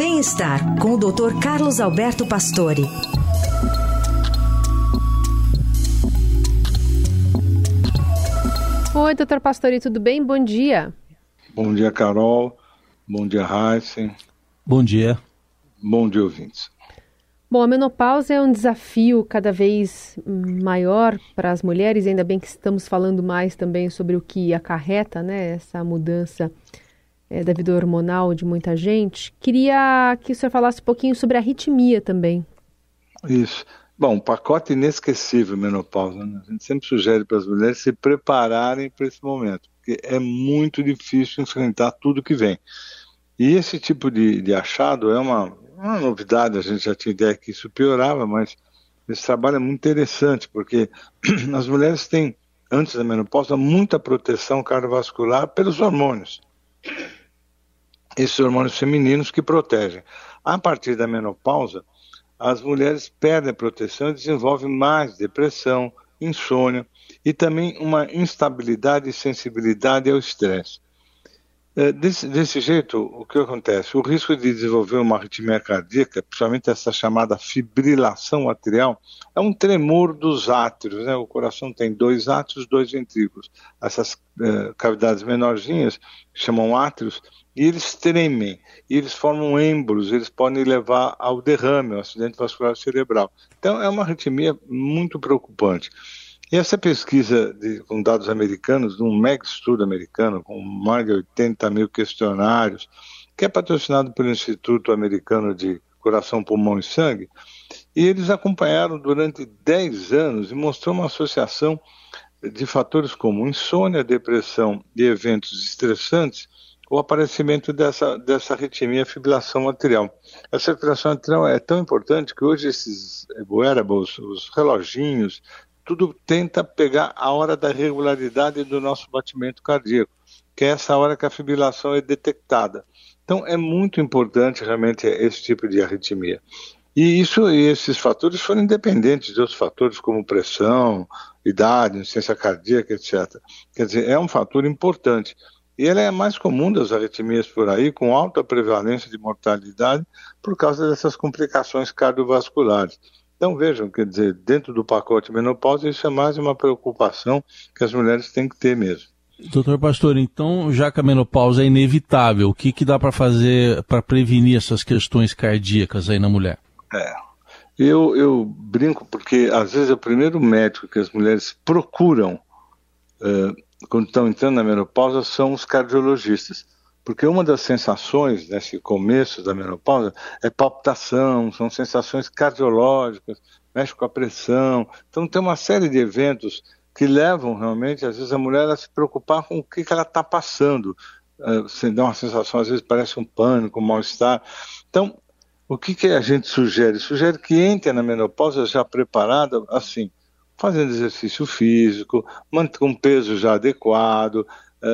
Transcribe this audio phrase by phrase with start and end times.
[0.00, 1.38] Bem-estar com o Dr.
[1.42, 2.84] Carlos Alberto Pastore.
[8.94, 10.24] Oi, doutor Pastore, tudo bem?
[10.24, 10.94] Bom dia.
[11.54, 12.56] Bom dia, Carol.
[13.06, 14.16] Bom dia, Heisen.
[14.64, 15.18] Bom dia.
[15.82, 16.70] Bom dia, ouvintes.
[17.50, 22.46] Bom, a menopausa é um desafio cada vez maior para as mulheres, ainda bem que
[22.46, 26.50] estamos falando mais também sobre o que acarreta né, essa mudança
[27.30, 29.32] é, da vida hormonal de muita gente.
[29.38, 32.44] Queria que o senhor falasse um pouquinho sobre a arritmia também.
[33.28, 33.64] Isso.
[33.96, 36.24] Bom, um pacote inesquecível menopausa.
[36.24, 36.40] Né?
[36.42, 40.82] A gente sempre sugere para as mulheres se prepararem para esse momento, porque é muito
[40.82, 42.58] difícil enfrentar tudo que vem.
[43.38, 47.36] E esse tipo de, de achado é uma, uma novidade, a gente já tinha ideia
[47.36, 48.56] que isso piorava, mas
[49.08, 50.90] esse trabalho é muito interessante, porque
[51.54, 52.34] as mulheres têm,
[52.70, 56.40] antes da menopausa, muita proteção cardiovascular pelos hormônios.
[58.20, 60.02] Esses hormônios femininos que protegem.
[60.44, 61.82] A partir da menopausa,
[62.38, 65.90] as mulheres perdem a proteção e desenvolvem mais depressão,
[66.20, 66.86] insônia
[67.24, 70.80] e também uma instabilidade e sensibilidade ao estresse.
[71.80, 73.96] É, desse, desse, jeito, o que acontece?
[73.96, 79.00] O risco de desenvolver uma arritmia cardíaca, principalmente essa chamada fibrilação atrial,
[79.34, 81.06] é um tremor dos átrios.
[81.06, 81.16] Né?
[81.16, 83.50] O coração tem dois átrios, dois ventrículos.
[83.82, 85.98] Essas uh, cavidades menorzinhas
[86.34, 87.22] chamam átrios
[87.56, 92.76] e eles tremem, e eles formam êmbolos, eles podem levar ao derrame, ao acidente vascular
[92.76, 93.32] cerebral.
[93.58, 95.88] Então, é uma arritmia muito preocupante.
[96.52, 101.70] E essa pesquisa de, com dados americanos, um mega estudo americano, com mais de 80
[101.70, 102.88] mil questionários,
[103.36, 107.28] que é patrocinado pelo Instituto Americano de Coração, Pulmão e Sangue,
[107.94, 111.80] e eles acompanharam durante 10 anos e mostrou uma associação
[112.42, 116.48] de fatores como insônia, depressão e eventos estressantes,
[116.90, 120.12] o aparecimento dessa, dessa arritmia fibrilação atrial.
[120.50, 125.40] Essa fibrilação atrial é tão importante que hoje esses wearables, os reloginhos,
[125.90, 130.12] tudo tenta pegar a hora da regularidade do nosso batimento cardíaco,
[130.54, 132.84] que é essa hora que a fibrilação é detectada.
[133.24, 136.40] Então é muito importante realmente esse tipo de arritmia.
[136.94, 141.08] E isso e esses fatores foram independentes de outros fatores como pressão,
[141.44, 143.40] idade, insuficiência cardíaca, etc.
[143.74, 145.34] Quer dizer, é um fator importante.
[145.76, 150.06] E ele é mais comum das arritmias por aí, com alta prevalência de mortalidade
[150.40, 152.96] por causa dessas complicações cardiovasculares.
[153.40, 157.42] Então vejam, quer dizer, dentro do pacote menopausa, isso é mais uma preocupação
[157.74, 159.08] que as mulheres têm que ter mesmo.
[159.50, 163.82] Doutor Pastor, então, já que a menopausa é inevitável, o que, que dá para fazer
[163.84, 166.58] para prevenir essas questões cardíacas aí na mulher?
[166.92, 167.14] É,
[167.78, 172.38] eu, eu brinco porque às vezes é o primeiro médico que as mulheres procuram
[173.22, 173.56] uh,
[173.88, 176.66] quando estão entrando na menopausa são os cardiologistas
[177.04, 183.40] porque uma das sensações nesse começo da menopausa é palpitação, são sensações cardiológicas,
[183.74, 184.86] mexe com a pressão.
[185.08, 186.62] Então tem uma série de eventos
[186.94, 190.02] que levam realmente, às vezes, a mulher a se preocupar com o que, que ela
[190.02, 190.96] está passando.
[191.62, 194.42] Você dá uma sensação, às vezes parece um pânico, um mal-estar.
[194.90, 195.16] Então,
[195.66, 196.98] o que, que a gente sugere?
[196.98, 200.10] Sugere que entre na menopausa já preparada, assim,
[200.58, 202.26] fazendo exercício físico,
[202.78, 204.50] com um peso já adequado, eh,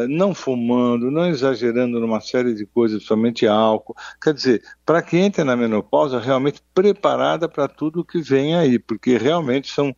[0.08, 3.94] não fumando, não exagerando numa série de coisas, somente álcool.
[4.20, 9.16] Quer dizer, para que entre na menopausa realmente preparada para tudo que vem aí, porque
[9.16, 9.94] realmente são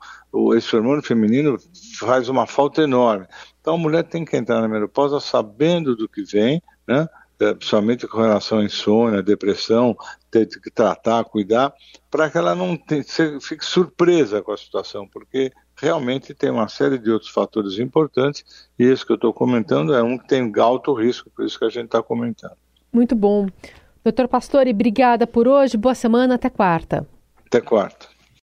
[0.56, 1.56] esse hormônio feminino
[1.98, 3.26] faz uma falta enorme.
[3.60, 7.08] Então a mulher tem que entrar na menopausa sabendo do que vem, né?
[7.40, 9.96] Eh, principalmente com relação à insônia, depressão,
[10.28, 11.72] ter que tratar, cuidar,
[12.10, 13.04] para que ela não te,
[13.40, 18.84] fique surpresa com a situação, porque realmente tem uma série de outros fatores importantes e
[18.84, 21.70] esse que eu estou comentando é um que tem alto risco, por isso que a
[21.70, 22.56] gente está comentando.
[22.92, 23.46] Muito bom.
[24.02, 27.06] Doutor Pastore, obrigada por hoje, boa semana, até quarta.
[27.46, 28.07] Até quarta.